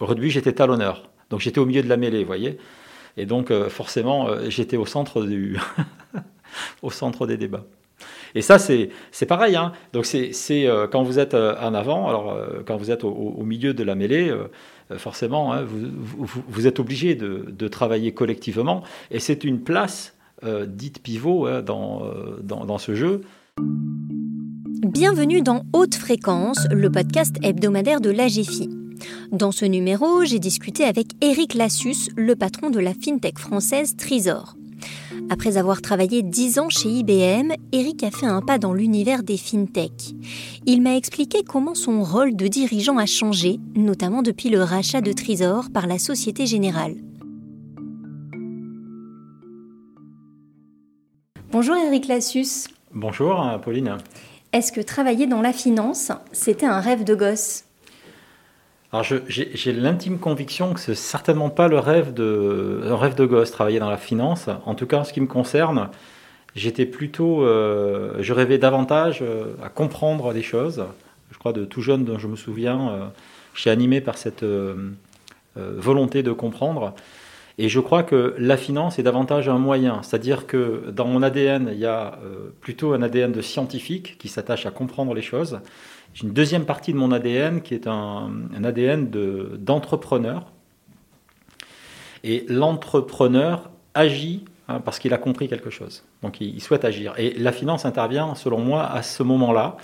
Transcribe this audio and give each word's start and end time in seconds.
Rugby, 0.00 0.30
j'étais 0.30 0.52
talonneur. 0.52 1.10
Donc 1.30 1.40
j'étais 1.40 1.58
au 1.58 1.66
milieu 1.66 1.82
de 1.82 1.88
la 1.88 1.96
mêlée, 1.96 2.20
vous 2.20 2.26
voyez. 2.26 2.58
Et 3.16 3.26
donc 3.26 3.52
forcément, 3.68 4.28
j'étais 4.48 4.76
au 4.76 4.86
centre 4.86 5.22
du 5.22 5.56
au 6.82 6.90
centre 6.90 7.26
des 7.26 7.36
débats. 7.36 7.64
Et 8.34 8.42
ça, 8.42 8.58
c'est 8.58 8.90
pareil. 9.28 9.54
Hein. 9.54 9.72
Donc, 9.92 10.04
c'est 10.06 10.32
quand 10.90 11.04
vous 11.04 11.20
êtes 11.20 11.34
en 11.34 11.72
avant, 11.72 12.08
alors 12.08 12.36
quand 12.66 12.76
vous 12.76 12.90
êtes 12.90 13.04
au, 13.04 13.42
milieu 13.44 13.72
de 13.74 13.84
la 13.84 13.94
mêlée, 13.94 14.34
forcément, 14.96 15.52
hein, 15.52 15.62
vous, 15.64 16.26
vous, 16.48 16.66
êtes 16.66 16.80
obligé 16.80 17.14
de, 17.14 17.46
de, 17.48 17.68
travailler 17.68 18.12
collectivement. 18.12 18.82
Et 19.12 19.20
c'est 19.20 19.44
une 19.44 19.60
place 19.60 20.16
dite 20.66 21.00
pivot 21.00 21.46
hein, 21.46 21.62
dans, 21.62 22.02
dans, 22.42 22.64
dans 22.64 22.78
ce 22.78 22.96
jeu. 22.96 23.20
Bienvenue 24.82 25.40
dans 25.40 25.62
Haute 25.72 25.94
Fréquence, 25.94 26.66
le 26.72 26.90
podcast 26.90 27.36
hebdomadaire 27.44 28.00
de 28.00 28.10
l'AGFI. 28.10 28.83
Dans 29.32 29.52
ce 29.52 29.64
numéro, 29.64 30.24
j'ai 30.24 30.38
discuté 30.38 30.84
avec 30.84 31.08
Eric 31.20 31.54
Lassus, 31.54 32.10
le 32.16 32.36
patron 32.36 32.70
de 32.70 32.80
la 32.80 32.94
fintech 32.94 33.38
française 33.38 33.96
Trisor. 33.96 34.56
Après 35.30 35.56
avoir 35.56 35.80
travaillé 35.80 36.22
10 36.22 36.58
ans 36.58 36.68
chez 36.68 36.88
IBM, 36.88 37.52
Eric 37.72 38.02
a 38.02 38.10
fait 38.10 38.26
un 38.26 38.42
pas 38.42 38.58
dans 38.58 38.74
l'univers 38.74 39.22
des 39.22 39.36
fintech. 39.36 40.14
Il 40.66 40.82
m'a 40.82 40.96
expliqué 40.96 41.42
comment 41.42 41.74
son 41.74 42.02
rôle 42.02 42.36
de 42.36 42.46
dirigeant 42.46 42.98
a 42.98 43.06
changé, 43.06 43.58
notamment 43.74 44.22
depuis 44.22 44.50
le 44.50 44.62
rachat 44.62 45.00
de 45.00 45.12
Trisor 45.12 45.70
par 45.72 45.86
la 45.86 45.98
Société 45.98 46.46
Générale. 46.46 46.96
Bonjour 51.50 51.76
Eric 51.76 52.08
Lassus. 52.08 52.68
Bonjour 52.92 53.40
Pauline. 53.62 53.96
Est-ce 54.52 54.72
que 54.72 54.80
travailler 54.80 55.26
dans 55.26 55.40
la 55.40 55.52
finance, 55.52 56.12
c'était 56.32 56.66
un 56.66 56.80
rêve 56.80 57.04
de 57.04 57.14
gosse? 57.14 57.64
Alors 58.94 59.02
j'ai 59.26 59.72
l'intime 59.72 60.20
conviction 60.20 60.72
que 60.72 60.78
c'est 60.78 60.94
certainement 60.94 61.50
pas 61.50 61.66
le 61.66 61.80
rêve 61.80 62.14
de, 62.14 62.82
un 62.84 62.96
rêve 62.96 63.16
de 63.16 63.26
gosse, 63.26 63.50
travailler 63.50 63.80
dans 63.80 63.90
la 63.90 63.96
finance. 63.96 64.48
En 64.66 64.76
tout 64.76 64.86
cas, 64.86 64.98
en 64.98 65.04
ce 65.04 65.12
qui 65.12 65.20
me 65.20 65.26
concerne, 65.26 65.88
j'étais 66.54 66.86
plutôt, 66.86 67.42
euh, 67.42 68.14
je 68.20 68.32
rêvais 68.32 68.56
davantage 68.56 69.18
euh, 69.20 69.46
à 69.64 69.68
comprendre 69.68 70.32
les 70.32 70.42
choses. 70.42 70.84
Je 71.32 71.38
crois 71.38 71.52
de 71.52 71.64
tout 71.64 71.80
jeune, 71.80 72.04
dont 72.04 72.20
je 72.20 72.28
me 72.28 72.36
souviens, 72.36 72.88
euh, 72.88 73.06
j'ai 73.56 73.70
animé 73.70 74.00
par 74.00 74.16
cette 74.16 74.44
volonté 75.56 76.22
de 76.22 76.30
comprendre. 76.30 76.94
Et 77.56 77.68
je 77.68 77.78
crois 77.78 78.02
que 78.02 78.34
la 78.38 78.56
finance 78.56 78.98
est 78.98 79.04
davantage 79.04 79.48
un 79.48 79.58
moyen, 79.58 80.02
c'est-à-dire 80.02 80.46
que 80.46 80.90
dans 80.90 81.06
mon 81.06 81.22
ADN, 81.22 81.70
il 81.72 81.78
y 81.78 81.86
a 81.86 82.18
plutôt 82.60 82.94
un 82.94 83.02
ADN 83.02 83.30
de 83.30 83.40
scientifique 83.42 84.18
qui 84.18 84.26
s'attache 84.26 84.66
à 84.66 84.72
comprendre 84.72 85.14
les 85.14 85.22
choses. 85.22 85.60
J'ai 86.14 86.26
une 86.26 86.32
deuxième 86.32 86.64
partie 86.64 86.92
de 86.92 86.98
mon 86.98 87.12
ADN 87.12 87.60
qui 87.60 87.74
est 87.74 87.86
un, 87.86 88.30
ADN 88.64 89.08
d'entrepreneur. 89.58 90.46
et 92.22 92.44
l'entrepreneur 92.48 93.70
agit 93.94 94.44
hein, 94.68 94.80
parce 94.80 94.98
qu'il 94.98 95.12
a 95.12 95.18
compris 95.18 95.48
quelque 95.48 95.70
chose. 95.70 96.04
Donc 96.22 96.40
il, 96.40 96.60
souhaite 96.60 96.84
agir. 96.84 97.14
Et 97.18 97.34
la 97.34 97.52
finance 97.52 97.84
intervient, 97.84 98.34
selon 98.34 98.58
moi, 98.58 98.84
à 98.84 99.02
ce 99.02 99.22
moment-là, 99.22 99.76
euh, 99.76 99.82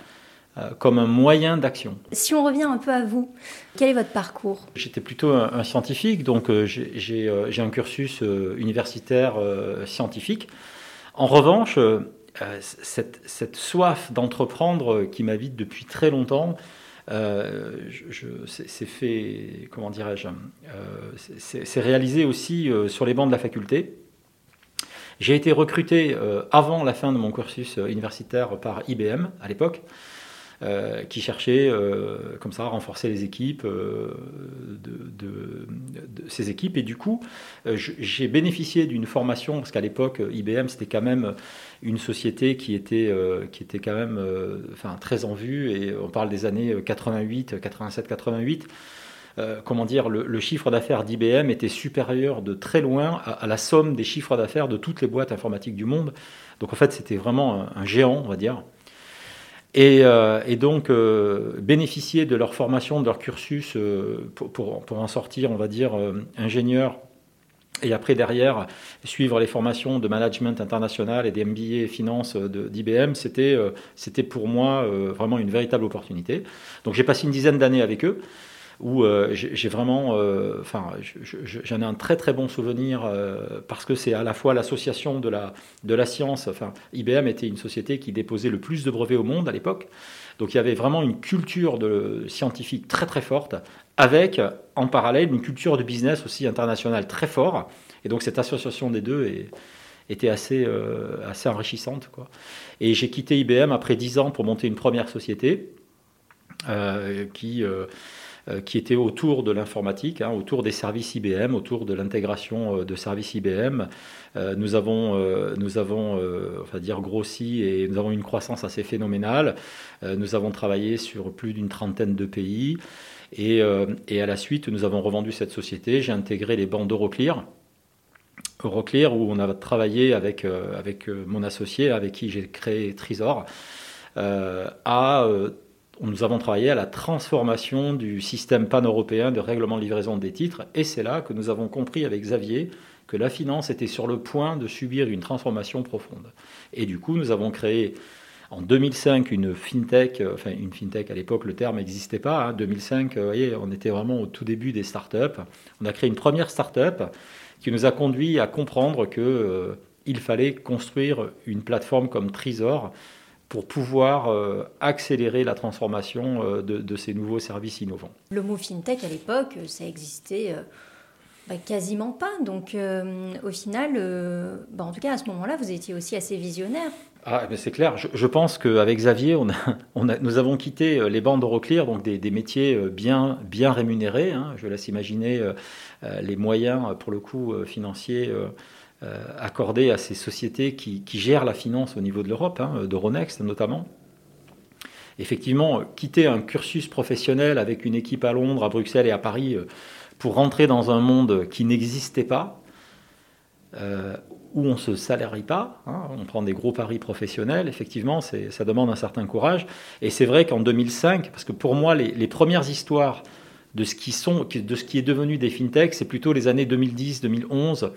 comme 0.79 0.99
un 0.99 1.07
moyen 1.07 1.57
d'action. 1.57 1.97
Si 2.13 2.35
on 2.35 2.45
revient 2.45 2.65
un 2.65 2.79
peu 2.79 2.93
à 2.93 3.05
vous, 3.05 3.35
quel 3.77 3.91
est 3.91 3.95
votre 3.95 4.11
parcours? 4.11 4.67
J'étais 4.75 5.01
plutôt 5.01 5.33
un, 5.33 5.65
scientifique, 5.65 6.25
donc 6.25 6.51
euh, 6.51 6.67
euh, 6.67 7.47
j'ai 7.51 7.63
un 7.63 7.71
cursus 7.71 8.21
universitaire 8.21 9.35
scientifique. 9.87 10.49
En 11.15 11.27
revanche, 11.27 11.79
euh, 12.43 12.59
cette, 12.61 13.57
soif 13.57 14.13
d'entreprendre 14.13 15.05
qui 15.05 15.23
m'habite 15.23 15.57
depuis 15.57 15.85
très 15.85 16.11
longtemps, 16.11 16.57
euh, 17.11 17.91
c'est 18.47 18.87
fait, 18.87 19.69
comment 19.71 19.91
dirais-je, 19.91 20.29
euh, 20.29 21.13
c'est 21.17 21.81
réalisé 21.81 22.25
aussi 22.25 22.71
sur 22.89 23.05
les 23.05 23.15
bancs 23.15 23.27
de 23.27 23.33
la 23.33 23.39
faculté. 23.39 23.99
J'ai 25.19 25.35
été 25.35 25.53
recruté 25.53 26.17
avant 26.51 26.83
la 26.83 26.95
fin 26.95 27.13
de 27.13 27.19
mon 27.19 27.31
cursus 27.31 27.77
universitaire 27.77 28.59
par 28.59 28.83
IBM 28.89 29.27
à 29.43 29.49
l'époque. 29.49 29.83
Euh, 30.63 31.05
qui 31.05 31.23
cherchait 31.23 31.71
euh, 31.71 32.37
comme 32.39 32.53
ça 32.53 32.65
à 32.65 32.67
renforcer 32.67 33.09
les 33.09 33.25
équipes 33.25 33.65
euh, 33.65 34.13
de, 34.85 35.67
ces 36.29 36.51
équipes. 36.51 36.77
Et 36.77 36.83
du 36.83 36.97
coup, 36.97 37.23
j'ai 37.65 38.29
bénéficié 38.29 38.85
d'une 38.85 39.07
formation, 39.07 39.55
parce 39.55 39.71
qu'à 39.71 39.81
l'époque, 39.81 40.21
IBM, 40.31 40.69
c'était 40.69 40.85
quand 40.85 41.01
même 41.01 41.35
une 41.83 41.97
société 41.97 42.59
qui 42.59 42.75
était, 42.75 43.11
qui 43.53 43.63
était 43.63 43.79
quand 43.79 43.95
même 43.95 44.21
enfin, 44.73 44.97
très 45.01 45.25
en 45.25 45.33
vue, 45.33 45.71
et 45.73 45.97
on 45.97 46.09
parle 46.11 46.29
des 46.29 46.45
années 46.45 46.77
88, 46.85 47.59
87, 47.59 48.07
88. 48.07 48.69
comment 49.65 49.87
dire, 49.87 50.11
le, 50.11 50.41
chiffre 50.41 50.71
d'affaires 50.71 51.05
d'IBM 51.05 51.49
était 51.49 51.69
supérieur 51.69 52.43
de 52.43 52.53
très 52.53 52.83
loin 52.83 53.23
à, 53.25 53.47
la 53.47 53.57
somme 53.57 53.97
des 53.97 54.05
chiffres 54.05 54.37
d'affaires 54.37 54.69
de 54.69 54.77
toutes 54.77 55.01
les 55.01 55.09
boîtes 55.09 55.33
informatiques 55.33 55.75
du 55.75 55.87
monde. 55.87 56.13
Donc 56.61 56.73
en 56.75 56.77
fait, 56.77 56.93
c'était 56.93 57.17
vraiment 57.17 57.67
un, 57.75 57.85
géant, 57.87 58.23
on 58.25 58.29
va 58.29 58.37
dire. 58.37 58.63
Euh, 59.77 60.43
et, 60.47 60.57
donc 60.57 60.91
euh, 60.91 61.53
bénéficier 61.61 62.27
de 62.27 62.35
leur 62.37 62.55
formation, 62.55 63.01
de 63.01 63.07
leur 63.07 63.19
cursus 63.19 63.77
euh, 63.77 64.31
pour, 64.35 64.85
en 64.91 65.07
sortir, 65.07 65.51
on 65.51 65.57
va 65.57 65.69
dire, 65.69 65.93
ingénieur. 66.37 66.99
Et 67.83 67.95
après, 67.95 68.15
derrière, 68.15 68.67
suivre 69.05 69.41
les 69.41 69.47
formations 69.47 70.01
de 70.01 70.09
management 70.09 70.61
international 70.61 71.25
et 71.25 71.31
des 71.31 71.45
MBA 71.47 71.87
finance 71.89 72.37
d'IBM, 72.37 73.15
c'était 73.15 73.57
c'était 73.95 74.23
pour 74.23 74.49
moi 74.49 74.87
vraiment 74.87 75.39
une 75.39 75.49
véritable 75.49 75.85
opportunité. 75.85 76.43
Donc 76.85 76.93
j'ai 76.93 77.05
passé 77.05 77.25
une 77.25 77.33
dizaine 77.33 77.57
d'années 77.57 77.81
avec 77.81 78.05
eux 78.05 78.21
où 78.81 79.05
euh, 79.05 79.29
j'ai 79.33 79.69
vraiment, 79.69 80.17
euh, 80.17 80.59
enfin, 80.61 80.93
j'en 81.45 81.83
ai 81.83 81.85
un 81.85 81.93
très 81.93 82.17
très 82.17 82.33
bon 82.33 82.49
souvenir 82.49 83.05
euh, 83.05 83.61
parce 83.69 83.85
que 83.85 83.95
c'est 83.95 84.15
à 84.15 84.23
la 84.23 84.33
fois 84.33 84.55
l'association 84.55 85.21
de 85.21 85.29
la, 85.29 85.53
de 85.85 85.95
la 85.95 86.07
science, 86.07 86.49
enfin, 86.49 86.73
IBM 86.95 87.27
était 87.27 87.47
une 87.47 87.59
société 87.59 87.99
qui 87.99 88.11
déposait 88.11 88.49
le 88.49 88.59
plus 88.59 88.83
de 88.83 88.91
brevets 88.91 89.19
au 89.19 89.23
monde 89.23 89.51
à 89.51 89.53
l'époque, 89.53 89.89
donc 90.39 90.55
il 90.55 90.57
y 90.57 90.61
avait 90.61 90.75
vraiment 90.75 91.03
une 91.03 91.21
culture 91.21 91.79
de, 91.79 92.25
scientifique 92.29 92.89
très 92.89 93.05
très 93.05 93.21
forte, 93.21 93.55
avec 93.99 94.41
en 94.77 94.87
parallèle 94.87 95.29
une 95.29 95.43
culture 95.43 95.77
de 95.77 95.83
business 95.83 96.25
aussi 96.25 96.47
internationale 96.47 97.07
très 97.07 97.27
forte, 97.27 97.71
et 98.07 98.09
donc 98.09 98.23
cette 98.23 98.39
association 98.39 98.91
des 98.91 99.03
deux 99.03 99.47
était 100.09 100.31
assez, 100.31 100.67
assez 101.27 101.51
enrichissante. 101.51 102.11
Et 102.81 102.95
j'ai 102.95 103.11
quitté 103.11 103.39
IBM 103.39 103.73
après 103.73 103.95
10 103.95 104.19
ans 104.19 104.31
pour 104.31 104.45
monter 104.45 104.69
une 104.69 104.75
première 104.75 105.11
société 105.11 105.69
qui 107.35 107.63
qui 108.65 108.79
était 108.79 108.97
autour 108.97 109.43
de 109.43 109.53
l'informatique, 109.53 110.21
hein, 110.21 110.31
autour 110.31 110.63
des 110.63 110.73
services 110.73 111.15
IBM, 111.15 111.55
autour 111.55 111.85
de 111.85 111.95
l'intégration 111.95 112.79
euh, 112.79 112.85
de 112.85 112.95
services 112.95 113.35
IBM. 113.35 113.89
Euh, 114.37 114.55
nous 114.57 114.75
avons, 114.75 115.17
nous 115.57 115.79
avons 115.79 116.21
dire, 116.75 117.01
grossi 117.01 117.63
et 117.63 117.89
nous 117.89 117.99
avons 117.99 118.11
une 118.11 118.23
croissance 118.23 118.65
assez 118.65 118.83
phénoménale. 118.83 119.57
nous 120.03 120.35
avons 120.35 120.51
travaillé 120.51 120.97
sur 120.97 121.33
plus 121.33 121.53
d'une 121.53 121.69
trentaine 121.69 122.15
de 122.15 122.27
pays. 122.27 122.77
Et, 123.33 123.61
et, 124.09 124.23
à 124.23 124.27
la 124.27 124.37
suite, 124.37 124.69
nous 124.69 124.85
avons 124.85 125.03
revendu 125.03 125.33
cette 125.33 125.51
société. 125.51 126.01
J'ai 126.01 126.13
intégré 126.13 126.57
les 126.57 126.67
bancs 126.67 126.87
d'Euroclear. 126.87 127.45
Euroclear, 128.65 129.17
où 129.17 129.31
on 129.31 129.39
a 129.39 129.53
travaillé 129.55 130.15
avec, 130.15 130.45
avec 130.45 131.09
mon 131.09 131.43
associé, 131.43 131.91
avec 131.91 132.13
qui 132.13 132.31
j'ai 132.31 132.49
créé 132.49 132.95
Trisor, 132.95 133.47
à 134.17 135.27
nous 136.09 136.23
avons 136.23 136.39
travaillé 136.39 136.71
à 136.71 136.75
la 136.75 136.87
transformation 136.87 137.93
du 137.93 138.21
système 138.21 138.69
pan-européen 138.69 139.33
de 139.33 139.41
règlement 139.41 139.77
de 139.77 139.83
livraison 139.83 140.17
des 140.17 140.33
titres, 140.33 140.63
et 140.75 140.85
c'est 140.85 141.03
là 141.03 141.21
que 141.21 141.33
nous 141.33 141.51
avons 141.51 141.69
compris 141.69 142.05
avec 142.05 142.23
Xavier 142.23 142.71
que 143.07 143.17
la 143.17 143.29
finance 143.29 143.71
était 143.71 143.87
sur 143.87 144.07
le 144.07 144.21
point 144.21 144.57
de 144.57 144.67
subir 144.67 145.09
une 145.09 145.21
transformation 145.21 145.83
profonde. 145.83 146.33
Et 146.73 146.87
du 146.87 146.99
coup, 146.99 147.17
nous 147.17 147.31
avons 147.33 147.51
créé 147.51 147.95
en 148.51 148.63
2005 148.63 149.31
une 149.31 149.55
fintech, 149.55 150.21
euh, 150.21 150.35
enfin 150.35 150.51
une 150.51 150.73
fintech 150.73 151.11
à 151.11 151.15
l'époque 151.15 151.45
le 151.45 151.55
terme 151.55 151.77
n'existait 151.77 152.19
pas, 152.19 152.47
hein, 152.47 152.53
2005, 152.53 153.17
euh, 153.17 153.21
vous 153.21 153.27
voyez, 153.27 153.55
on 153.55 153.71
était 153.71 153.91
vraiment 153.91 154.21
au 154.21 154.27
tout 154.27 154.45
début 154.45 154.73
des 154.73 154.83
startups. 154.83 155.41
On 155.81 155.87
a 155.87 155.93
créé 155.93 156.09
une 156.09 156.17
première 156.17 156.51
startup 156.51 157.03
qui 157.61 157.71
nous 157.71 157.85
a 157.85 157.93
conduit 157.93 158.41
à 158.41 158.47
comprendre 158.47 159.07
qu'il 159.07 159.23
euh, 159.23 159.75
fallait 160.19 160.55
construire 160.55 161.31
une 161.47 161.63
plateforme 161.63 162.09
comme 162.09 162.31
Trisor 162.31 162.93
pour 163.51 163.67
pouvoir 163.67 164.31
euh, 164.31 164.63
accélérer 164.81 165.43
la 165.43 165.55
transformation 165.55 166.43
euh, 166.45 166.63
de, 166.63 166.97
ces 166.97 167.13
nouveaux 167.13 167.41
services 167.41 167.81
innovants. 167.81 168.13
Le 168.31 168.43
mot 168.43 168.57
fintech 168.57 169.03
à 169.03 169.09
l'époque, 169.09 169.59
ça 169.67 169.85
existait 169.85 170.53
euh, 170.53 170.63
bah, 171.49 171.57
quasiment 171.57 172.13
pas. 172.13 172.31
Donc 172.45 172.77
au 173.43 173.51
final, 173.51 173.95
bah, 174.71 174.85
en 174.85 174.93
tout 174.93 175.01
cas 175.01 175.15
à 175.15 175.19
ce 175.19 175.25
moment-là, 175.27 175.57
vous 175.57 175.71
étiez 175.71 175.93
aussi 175.95 176.15
assez 176.15 176.37
visionnaire. 176.37 176.93
Ah, 177.27 177.47
c'est 177.57 177.73
clair. 177.73 177.97
Je, 177.99 178.27
pense 178.27 178.57
qu'avec 178.57 178.97
Xavier, 178.97 179.35
on 179.35 179.51
a, 179.51 179.55
on 179.95 180.09
a, 180.09 180.17
nous 180.19 180.39
avons 180.39 180.57
quitté 180.57 181.11
les 181.11 181.21
bandes 181.21 181.41
d'Euroclear, 181.41 181.85
donc 181.85 182.03
des, 182.03 182.19
des, 182.19 182.31
métiers 182.31 182.77
bien, 182.89 183.41
bien 183.45 183.73
rémunérés. 183.73 184.31
Hein. 184.31 184.55
Je 184.57 184.69
laisse 184.69 184.87
imaginer 184.87 185.43
les 186.03 186.37
moyens, 186.37 186.97
pour 186.99 187.11
le 187.11 187.19
coup, 187.19 187.53
financiers 187.67 188.33
euh, 189.03 189.25
accordé 189.39 189.91
à 189.91 189.99
ces 189.99 190.15
sociétés 190.15 190.75
qui, 190.75 191.03
gèrent 191.19 191.45
la 191.45 191.55
finance 191.55 191.97
au 191.97 192.01
niveau 192.01 192.23
de 192.23 192.29
l'Europe, 192.29 192.61
hein, 192.61 192.85
d'Euronext 192.85 193.41
notamment. 193.41 193.87
Effectivement, 195.19 195.83
quitter 195.97 196.27
un 196.27 196.41
cursus 196.41 196.87
professionnel 196.87 197.59
avec 197.59 197.85
une 197.85 197.95
équipe 197.95 198.25
à 198.25 198.33
Londres, 198.33 198.65
à 198.65 198.69
Bruxelles 198.69 199.07
et 199.07 199.11
à 199.11 199.19
Paris, 199.19 199.55
euh, 199.55 199.67
pour 200.19 200.35
rentrer 200.35 200.67
dans 200.67 200.91
un 200.91 201.01
monde 201.01 201.49
qui 201.49 201.65
n'existait 201.65 202.25
pas, 202.25 202.57
où 204.55 204.63
on 204.63 204.73
ne 204.73 204.77
se 204.77 204.97
salarie 204.97 205.43
pas, 205.43 205.81
hein, 205.87 206.09
on 206.19 206.25
prend 206.25 206.43
des 206.43 206.53
gros 206.53 206.73
paris 206.73 206.99
professionnels, 206.99 207.69
effectivement, 207.69 208.21
ça 208.21 208.65
demande 208.65 208.91
un 208.91 208.97
certain 208.97 209.27
courage. 209.27 209.67
Et 210.03 210.11
c'est 210.11 210.27
vrai 210.27 210.45
qu'en 210.45 210.61
2005, 210.61 211.31
parce 211.31 211.45
que 211.45 211.53
pour 211.53 211.75
moi, 211.75 211.95
les, 211.95 212.27
premières 212.27 212.69
histoires 212.69 213.23
de 213.75 213.85
ce, 213.85 213.95
qui 213.95 214.11
sont, 214.11 214.45
de 214.53 214.75
ce 214.75 214.85
qui 214.85 214.99
est 214.99 215.03
devenu 215.03 215.39
des 215.39 215.51
fintechs, 215.51 215.95
c'est 215.95 216.05
plutôt 216.05 216.33
les 216.33 216.49
années 216.49 216.67
2010-2011, 216.67 217.85
euh, 217.85 217.89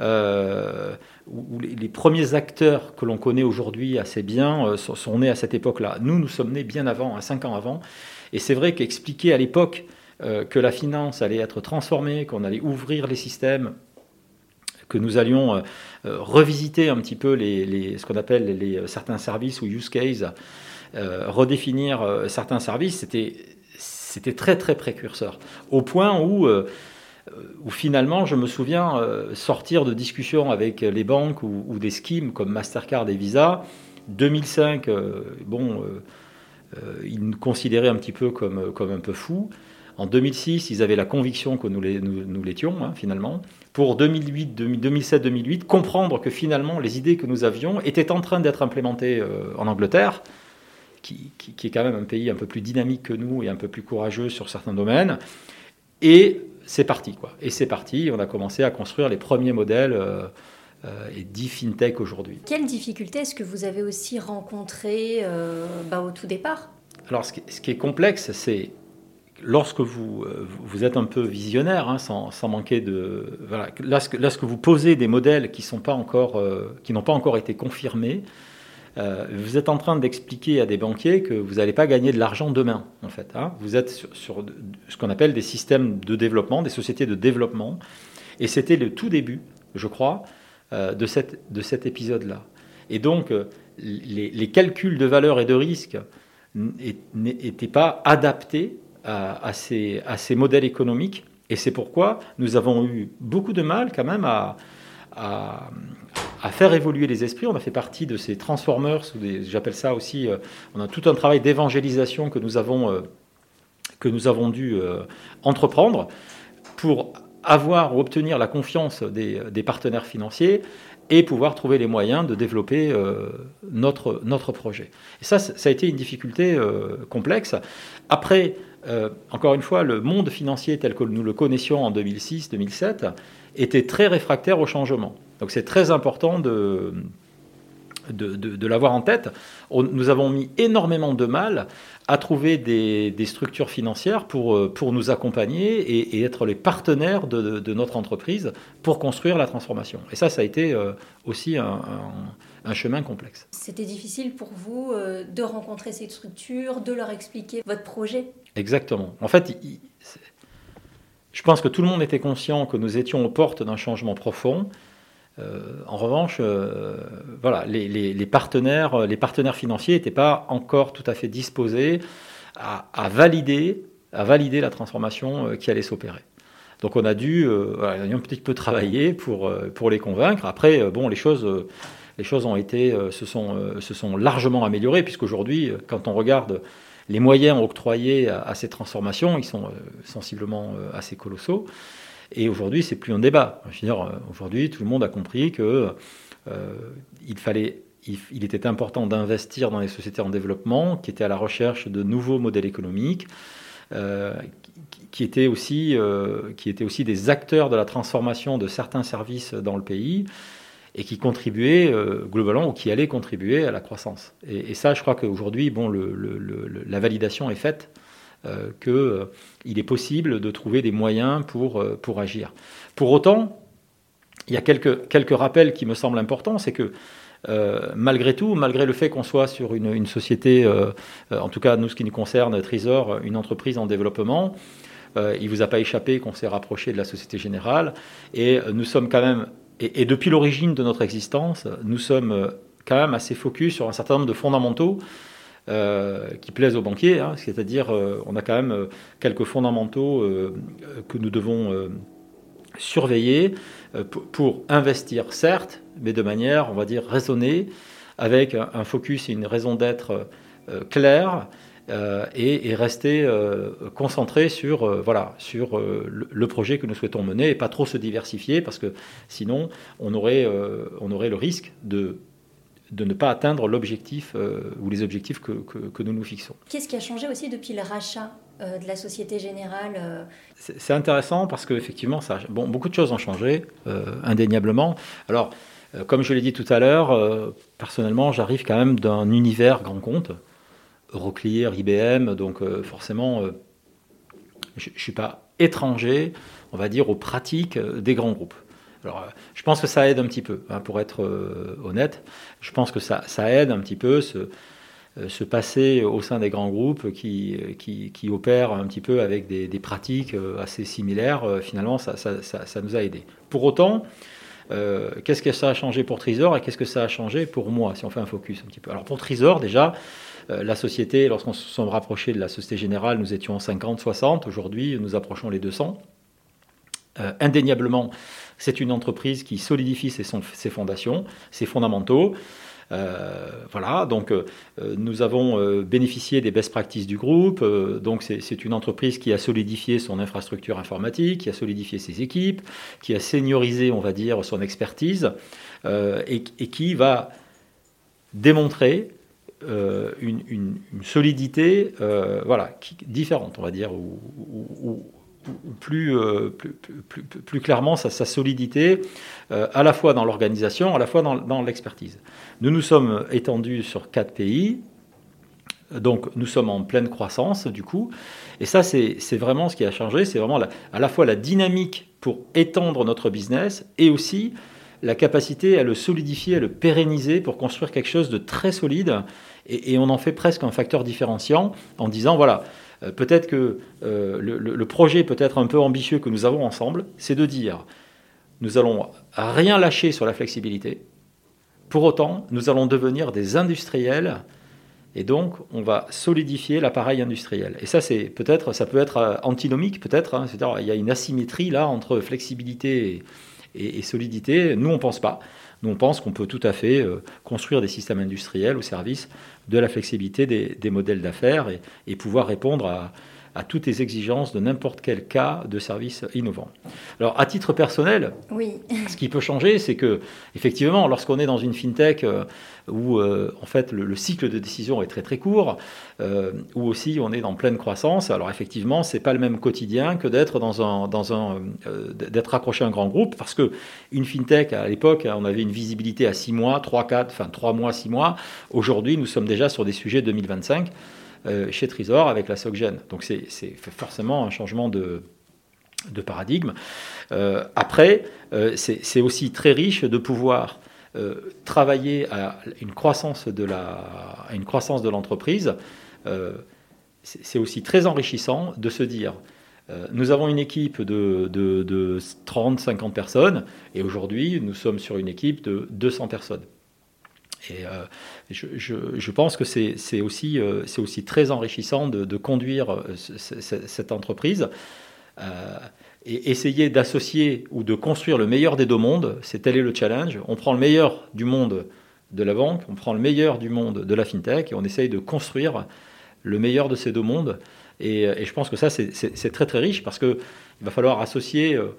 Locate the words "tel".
130.80-130.96, 479.60-479.76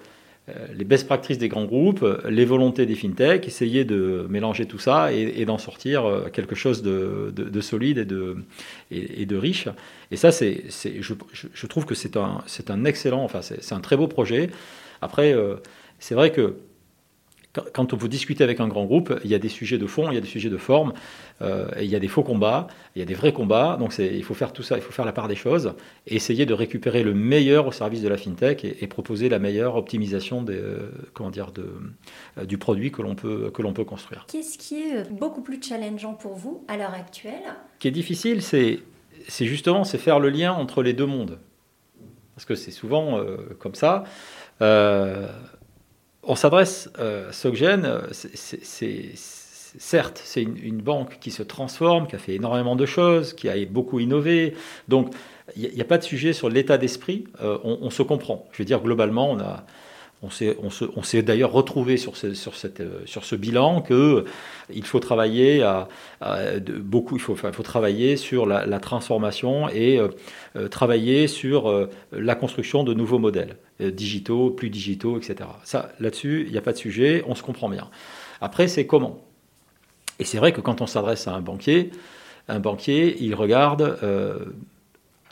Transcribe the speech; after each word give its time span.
les 0.76 0.84
best 0.84 1.06
practices 1.06 1.38
des 1.38 1.48
grands 1.48 1.64
groupes, 1.64 2.04
les 2.28 2.44
volontés 2.44 2.86
des 2.86 2.94
fintechs, 2.94 3.46
essayer 3.46 3.84
de 3.84 4.26
mélanger 4.28 4.66
tout 4.66 4.78
ça 4.78 5.12
et, 5.12 5.44
d'en 5.44 5.58
sortir 5.58 6.04
euh, 6.04 6.28
quelque 6.30 6.54
chose 6.54 6.82
de, 6.82 7.60
solide 7.60 7.98
et 8.90 9.26
de, 9.26 9.36
riche. 9.36 9.68
Et 10.10 10.16
ça, 10.16 10.30
c'est, 10.32 10.64
je, 11.00 11.66
trouve 11.66 11.84
que 11.84 11.94
c'est 11.94 12.16
un, 12.16 12.42
un 12.68 12.84
excellent, 12.84 13.22
enfin, 13.22 13.42
c'est, 13.42 13.72
un 13.72 13.80
très 13.80 13.96
beau 13.96 14.08
projet. 14.08 14.50
Après, 15.02 15.32
euh, 15.32 15.56
c'est 15.98 16.14
vrai 16.14 16.32
que 16.32 16.56
quand 17.72 17.92
on 17.92 17.96
vous 17.96 18.08
discuter 18.08 18.44
avec 18.44 18.60
un 18.60 18.68
grand 18.68 18.84
groupe, 18.84 19.18
il 19.24 19.30
y 19.30 19.34
a 19.34 19.38
des 19.38 19.48
sujets 19.48 19.78
de 19.78 19.86
fond, 19.86 20.10
il 20.10 20.14
y 20.14 20.18
a 20.18 20.20
des 20.20 20.28
sujets 20.28 20.50
de 20.50 20.56
forme, 20.56 20.92
euh, 21.40 21.68
il 21.80 21.86
y 21.86 21.96
a 21.96 21.98
des 21.98 22.08
faux 22.08 22.22
combats, 22.22 22.66
il 22.94 22.98
y 22.98 23.02
a 23.02 23.04
des 23.04 23.14
vrais 23.14 23.32
combats. 23.32 23.76
Donc 23.78 23.96
il 23.98 24.22
faut 24.22 24.34
faire 24.34 24.52
tout 24.52 24.62
ça, 24.62 24.76
il 24.76 24.82
faut 24.82 24.92
faire 24.92 25.04
la 25.04 25.12
part 25.12 25.28
des 25.28 25.34
choses 25.34 25.72
et 26.06 26.16
essayer 26.16 26.46
de 26.46 26.54
récupérer 26.54 27.02
le 27.02 27.14
meilleur 27.14 27.66
au 27.66 27.72
service 27.72 28.02
de 28.02 28.08
la 28.08 28.16
fintech 28.16 28.64
et, 28.64 28.86
proposer 28.86 29.28
la 29.28 29.38
meilleure 29.38 29.76
optimisation 29.76 30.42
des, 30.42 30.54
euh, 30.54 30.90
comment 31.12 31.30
dire, 31.30 31.52
de, 31.52 31.66
euh, 32.38 32.44
du 32.44 32.58
produit 32.58 32.90
que 32.90 33.02
l'on 33.02 33.14
peut, 33.14 33.50
que 33.50 33.62
peut 33.62 33.84
construire. 33.84 34.26
Qu'est-ce 34.28 34.56
qui 34.56 34.76
est 34.76 35.10
beaucoup 35.10 35.42
plus 35.42 35.60
challengeant 35.62 36.14
pour 36.14 36.34
vous 36.34 36.64
à 36.68 36.76
l'heure 36.76 36.94
actuelle? 36.94 37.54
Ce 37.74 37.78
qui 37.80 37.88
est 37.88 37.92
difficile, 37.92 38.42
c'est, 38.42 38.80
c'est 39.28 39.44
justement 39.44 39.84
c'est 39.84 39.98
faire 39.98 40.20
le 40.20 40.30
lien 40.30 40.52
entre 40.52 40.82
les 40.82 40.94
deux 40.94 41.06
mondes. 41.06 41.38
Parce 42.34 42.44
que 42.44 42.54
c'est 42.54 42.70
souvent 42.70 43.20
comme 43.58 43.74
ça 43.74 44.04
on 46.28 46.36
s'adresse 46.36 46.90
euh, 46.98 47.32
Soggen, 47.32 47.84
euh, 47.84 48.02
certes, 49.78 50.20
c'est 50.22 50.42
une, 50.42 50.82
banque 50.82 51.18
qui 51.20 51.30
se 51.30 51.42
transforme, 51.42 52.06
qui 52.06 52.16
a 52.16 52.18
fait 52.18 52.34
énormément 52.34 52.76
de 52.76 52.86
choses, 52.86 53.32
qui 53.32 53.48
a 53.48 53.54
beaucoup 53.64 53.98
innové. 53.98 54.54
Donc, 54.88 55.12
il 55.56 55.70
n'y 55.74 55.80
a, 55.80 55.84
pas 55.84 55.96
de 55.96 56.04
sujet 56.04 56.34
sur 56.34 56.50
l'état 56.50 56.76
d'esprit. 56.76 57.24
Euh, 57.40 57.58
on, 57.64 57.88
se 57.88 58.02
comprend. 58.02 58.46
Je 58.52 58.58
veux 58.58 58.66
dire, 58.66 58.80
globalement, 58.80 59.30
on 59.30 59.40
a, 59.40 59.64
on 60.22 60.30
s'est, 60.30 61.22
d'ailleurs 61.22 61.52
retrouvé 61.52 61.96
sur 61.96 62.16
ce, 62.16 62.34
ce 62.34 63.36
bilan 63.36 63.82
que 63.82 64.24
il 64.70 64.84
faut 64.84 64.98
travailler 64.98 65.64
beaucoup, 66.80 67.18
sur 67.18 68.46
la, 68.46 68.80
transformation 68.80 69.68
et 69.68 70.00
travailler 70.70 71.28
sur 71.28 71.88
la 72.12 72.34
construction 72.34 72.82
de 72.82 72.94
nouveaux 72.94 73.20
modèles. 73.20 73.56
Euh, 73.80 73.92
digitaux, 73.92 74.50
plus 74.50 74.70
digitaux, 74.70 75.18
etc. 75.18 75.48
Là-dessus, 76.00 76.42
il 76.46 76.50
n'y 76.50 76.58
a 76.58 76.60
pas 76.60 76.72
de 76.72 76.78
sujet, 76.78 77.22
on 77.28 77.36
se 77.36 77.44
comprend 77.44 77.68
bien. 77.68 77.88
Après, 78.40 78.66
c'est 78.66 78.88
comment? 78.88 79.22
Et 80.18 80.24
c'est 80.24 80.38
vrai 80.38 80.50
que 80.50 80.60
quand 80.60 80.80
on 80.80 80.88
s'adresse 80.88 81.28
à 81.28 81.34
un 81.34 81.40
banquier, 81.40 81.92
un 82.48 82.58
banquier, 82.58 83.16
il 83.22 83.36
regarde 83.36 83.98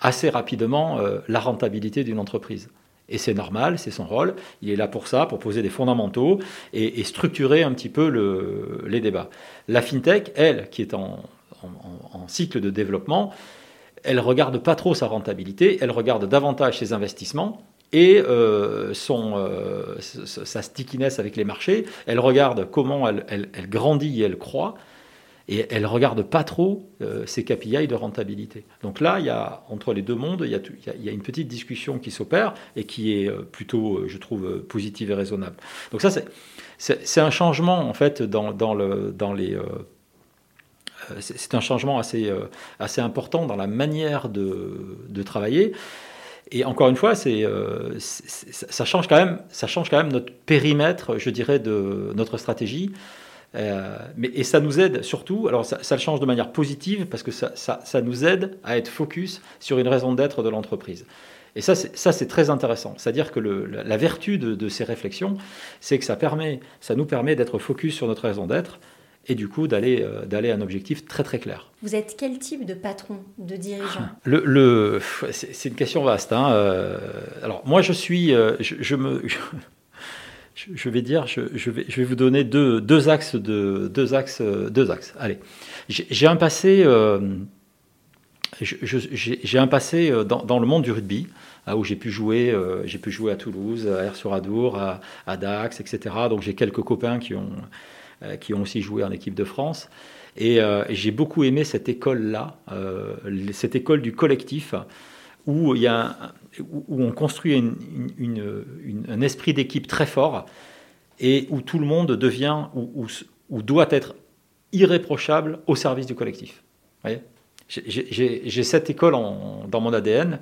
assez 0.01 0.31
rapidement 0.31 1.01
la 1.27 1.41
rentabilité 1.41 2.05
d'une 2.05 2.21
entreprise. 2.21 2.69
Et 3.09 3.19
c'est 3.19 3.35
normal, 3.35 3.79
c'est 3.79 3.91
son 3.91 4.05
rôle. 4.05 4.35
Il 4.63 4.71
est 4.71 4.77
là 4.77 4.89
pour 4.89 5.07
ça, 5.07 5.27
pour 5.27 5.39
poser 5.39 5.63
des 5.63 5.69
fondamentaux 5.69 6.41
et, 6.73 7.05
structurer 7.05 7.63
un 7.63 7.73
petit 7.73 7.89
peu 7.89 8.09
le, 8.09 8.85
les 8.87 9.01
débats. 9.01 9.31
La 9.69 9.81
fintech, 9.83 10.33
elle, 10.35 10.69
qui 10.71 10.83
est 10.83 10.95
en, 10.95 11.21
cycle 12.29 12.61
de 12.61 12.71
développement, 12.71 13.33
elle 14.03 14.21
regarde 14.21 14.59
pas 14.59 14.75
trop 14.75 14.95
sa 14.95 15.07
rentabilité, 15.07 15.79
elle 15.81 15.91
regarde 15.91 16.29
davantage 16.29 16.79
ses 16.79 16.93
investissements 16.93 17.63
et 17.93 18.19
euh, 18.21 18.95
son, 18.95 19.35
euh, 19.37 19.97
sa 20.01 20.63
stickiness 20.63 21.19
avec 21.19 21.37
les 21.37 21.45
marchés. 21.45 21.87
Elle 22.07 22.21
regarde 22.21 22.69
comment 22.71 23.09
elle, 23.09 23.25
elle 23.29 23.69
grandit 23.69 24.21
et 24.21 24.25
elle 24.25 24.39
croît 24.39 24.75
et 25.49 25.67
elle 25.71 25.87
regarde 25.87 26.23
pas 26.23 26.43
trop 26.43 26.91
euh, 27.03 27.25
ses 27.27 27.45
KPI 27.45 27.87
de 27.87 27.95
rentabilité. 27.95 28.65
Donc 28.83 29.01
là, 29.01 29.21
il 29.21 29.27
y 29.27 29.31
a, 29.31 29.63
entre 29.69 29.95
les 29.95 30.03
deux 30.03 30.15
mondes, 30.15 30.43
il 30.45 30.51
y 30.51 31.09
a, 31.09 31.13
une 31.13 31.23
petite 31.23 31.47
discussion 31.47 31.99
qui 31.99 32.11
s'opère 32.11 32.55
et 32.75 32.85
qui 32.85 33.23
est 33.23 33.29
euh, 33.29 33.43
plutôt, 33.43 33.99
euh, 33.99 34.09
je 34.09 34.19
trouve, 34.19 34.63
positive 34.63 35.11
et 35.11 35.15
raisonnable. 35.15 35.57
Donc 35.93 36.01
ça, 36.01 36.11
c'est 36.79 37.21
un 37.21 37.31
changement, 37.31 37.89
en 37.89 37.95
fait, 37.95 38.23
dans, 38.23 38.53
dans, 38.53 38.75
le, 38.75 39.13
dans 39.17 39.33
les... 39.33 39.57
c'est 41.21 41.55
un 41.55 41.61
changement 41.61 41.99
assez, 41.99 42.31
assez 42.79 43.01
important 43.01 43.47
dans 43.47 43.57
la 43.57 43.67
manière 43.67 44.29
de, 44.29 45.23
travailler. 45.25 45.73
Et 46.51 46.65
encore 46.65 46.89
une 46.89 46.97
fois, 46.97 47.15
ça, 47.15 48.85
change 48.85 49.09
quand 49.09 49.17
même, 49.17 49.41
ça 49.49 49.67
change 49.67 49.91
quand 49.91 49.97
même 49.97 50.13
notre 50.13 50.33
périmètre, 50.33 51.19
je 51.19 51.31
dirais, 51.31 51.61
de 51.61 52.13
notre 52.15 52.37
stratégie. 52.37 52.93
Euh, 53.55 53.97
mais, 54.17 54.31
et 54.35 54.45
ça 54.45 54.61
nous 54.61 54.81
aide 54.81 55.03
surtout, 55.03 55.49
alors 55.49 55.65
ça, 55.65 55.79
le 55.91 56.01
change 56.01 56.21
de 56.21 56.27
manière 56.27 56.53
positive 56.53 57.07
parce 57.07 57.23
que 57.23 57.31
ça, 57.31 57.53
ça, 57.55 58.03
nous 58.03 58.25
aide 58.25 58.59
à 58.65 58.77
être 58.77 58.89
focus 58.89 59.41
sur 59.61 59.79
une 59.79 59.89
raison 59.89 60.15
d'être 60.15 60.43
de 60.43 60.49
l'entreprise. 60.49 61.07
Et 61.55 61.63
ça, 61.63 61.75
c'est 61.75 62.27
très 62.27 62.51
intéressant. 62.51 62.95
C'est-à-dire 62.99 63.33
que 63.33 63.41
le, 63.41 63.65
la, 63.65 63.97
vertu 63.97 64.37
de, 64.37 64.69
ces 64.69 64.85
réflexions, 64.85 65.39
c'est 65.81 65.99
que 65.99 66.05
ça, 66.05 66.15
permet, 66.17 66.61
ça 66.81 66.95
nous 66.95 67.07
permet 67.07 67.35
d'être 67.35 67.59
focus 67.59 67.95
sur 67.95 68.07
notre 68.09 68.23
raison 68.25 68.47
d'être 68.47 68.79
et 69.29 69.35
du 69.35 69.49
coup 69.49 69.67
d'aller 69.67 70.03
euh, 70.03 70.53
à 70.53 70.55
un 70.55 70.61
objectif 70.61 71.07
très 71.07 71.25
très 71.25 71.39
clair. 71.39 71.73
Vous 71.83 71.97
êtes 71.97 72.15
quel 72.19 72.39
type 72.39 72.67
de 72.67 72.75
patron, 72.75 73.21
de 73.39 73.57
dirigeant? 73.57 74.07
Le, 74.25 74.43
le 74.45 75.01
C'est 75.33 75.71
une 75.71 75.75
question 75.75 76.05
vaste. 76.05 76.33
Hein. 76.35 76.53
Euh, 76.53 76.99
alors 77.43 77.63
moi 77.67 77.81
je 77.81 77.95
suis, 77.95 78.35
je, 78.61 78.95
me, 78.95 79.23
je 80.57 80.89
vais 80.89 81.03
dire, 81.03 81.27
je, 81.27 81.71
vais, 81.71 82.05
vous 82.05 82.15
donner 82.15 82.43
deux, 82.43 83.09
axes 83.11 83.37
de 83.37 83.91
deux 83.93 84.15
axes, 84.15 84.41
deux 84.41 84.91
axes. 84.91 85.15
Allez, 85.19 85.39
j'ai 85.89 86.27
un 86.27 86.37
passé, 86.37 86.83
euh, 86.83 87.37
j'ai 88.61 89.59
un 89.59 89.67
passé 89.67 90.11
euh, 90.11 90.25
dans, 90.25 90.45
dans, 90.45 90.59
le 90.59 90.67
monde 90.67 90.83
du 90.83 90.93
rugby 90.93 91.27
où 91.69 91.85
j'ai 91.85 91.97
pu 91.97 92.11
jouer, 92.11 92.51
euh, 92.53 92.87
j'ai 92.87 92.99
pu 92.99 93.11
jouer 93.11 93.33
à 93.33 93.37
Toulouse, 93.37 93.87
à 93.87 94.05
Air-sur-Adour, 94.05 94.79
à, 95.27 95.37
Dax, 95.37 95.81
etc. 95.81 96.15
Donc 96.31 96.41
j'ai 96.41 96.55
quelques 96.55 96.83
copains 96.83 97.19
qui 97.19 97.35
ont 97.35 97.51
qui 98.41 98.55
ont 98.55 98.63
aussi 98.63 98.81
joué 98.81 99.05
en 99.05 99.11
équipe 99.11 99.35
de 99.35 99.45
France. 99.45 99.91
Et, 100.39 100.59
j'ai 100.89 101.11
beaucoup 101.11 101.45
aimé 101.45 101.65
cette 101.65 101.91
école-là, 101.91 102.57
cette 103.53 103.77
école 103.77 104.01
du 104.01 104.15
collectif, 104.15 104.75
où 105.45 105.75
il 105.75 105.83
y 105.83 105.87
a 105.87 106.07
un, 106.07 106.33
où 106.61 107.03
on 107.03 107.13
construit 107.13 107.63
un 109.09 109.21
esprit 109.21 109.55
d'équipe 109.55 109.87
très 109.87 110.07
fort 110.07 110.47
et 111.19 111.47
où 111.51 111.61
tout 111.61 111.79
le 111.79 111.87
monde 111.87 112.13
devient 112.13 112.67
ou, 112.75 113.63
doit 113.63 113.89
être 113.91 114.15
irréprochable 114.73 115.61
au 115.67 115.77
service 115.77 116.07
du 116.07 116.15
collectif. 116.15 116.63
J'ai 117.69 118.65
cette 118.65 118.91
école 118.91 119.13
dans 119.13 119.81
mon 119.81 119.93
ADN 119.93 120.39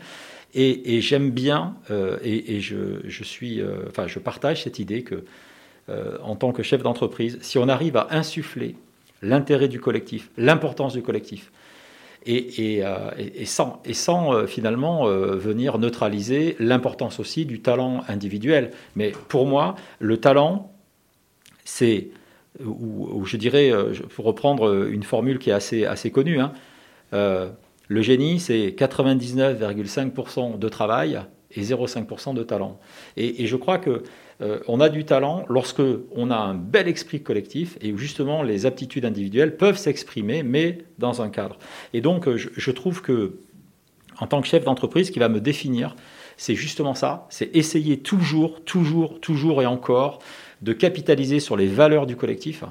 et, 0.54 1.00
j'aime 1.00 1.30
bien 1.30 1.76
euh, 1.90 2.18
et, 2.22 2.60
je, 2.60 3.24
suis, 3.24 3.60
euh, 3.60 3.86
enfin, 3.88 4.06
je 4.06 4.18
partage 4.18 4.62
cette 4.62 4.78
idée 4.78 5.02
que 5.02 5.24
euh, 5.88 6.16
en 6.22 6.36
tant 6.36 6.52
que 6.52 6.62
chef 6.62 6.82
d'entreprise, 6.82 7.38
si 7.42 7.58
on 7.58 7.68
arrive 7.68 7.96
à 7.96 8.08
insuffler 8.10 8.76
l'intérêt 9.20 9.68
du 9.68 9.80
collectif, 9.80 10.30
l'importance 10.36 10.94
du 10.94 11.02
collectif, 11.02 11.50
et, 12.26 12.80
euh, 12.82 13.10
sans, 13.44 14.34
euh, 14.34 14.46
finalement 14.46 15.06
euh, 15.06 15.36
venir 15.36 15.78
neutraliser 15.78 16.56
l'importance 16.58 17.20
aussi 17.20 17.44
du 17.46 17.60
talent 17.60 18.02
individuel. 18.08 18.70
Mais 18.96 19.12
pour 19.28 19.46
moi, 19.46 19.74
le 19.98 20.18
talent, 20.18 20.72
c'est, 21.64 22.08
ou, 22.64 23.24
je 23.24 23.36
dirais, 23.36 23.72
pour 24.14 24.24
reprendre 24.24 24.86
une 24.86 25.02
formule 25.02 25.38
qui 25.38 25.50
est 25.50 25.54
assez, 25.54 25.86
assez 25.86 26.10
connue, 26.10 26.40
hein, 26.40 26.52
le 27.12 28.02
génie, 28.02 28.40
c'est 28.40 28.68
99,5% 28.68 30.58
de 30.58 30.68
travail 30.68 31.20
et 31.56 31.62
0,5% 31.62 32.34
de 32.34 32.42
talent. 32.42 32.78
Et, 33.16 33.46
je 33.46 33.56
crois 33.56 33.78
que 33.78 34.02
euh, 34.40 34.60
on 34.68 34.80
a 34.80 34.88
du 34.88 35.04
talent 35.04 35.44
lorsque 35.48 35.82
on 36.14 36.30
a 36.30 36.36
un 36.36 36.54
bel 36.54 36.88
esprit 36.88 37.22
collectif 37.22 37.78
et 37.80 37.92
où 37.92 37.98
justement 37.98 38.42
les 38.42 38.66
aptitudes 38.66 39.04
individuelles 39.04 39.56
peuvent 39.56 39.78
s'exprimer, 39.78 40.42
mais 40.42 40.78
dans 40.98 41.22
un 41.22 41.28
cadre. 41.28 41.58
Et 41.92 42.00
donc, 42.00 42.28
je, 42.34 42.70
trouve 42.70 43.02
que 43.02 43.38
en 44.18 44.26
tant 44.26 44.40
que 44.40 44.48
chef 44.48 44.64
d'entreprise, 44.64 45.08
ce 45.08 45.12
qui 45.12 45.18
va 45.18 45.28
me 45.28 45.40
définir, 45.40 45.94
c'est 46.36 46.54
justement 46.54 46.94
ça, 46.94 47.26
c'est 47.30 47.54
essayer 47.54 47.98
toujours, 47.98 48.62
toujours, 48.64 49.20
toujours 49.20 49.62
et 49.62 49.66
encore 49.66 50.18
de 50.62 50.72
capitaliser 50.72 51.40
sur 51.40 51.56
les 51.56 51.66
valeurs 51.66 52.06
du 52.06 52.16
collectif 52.16 52.64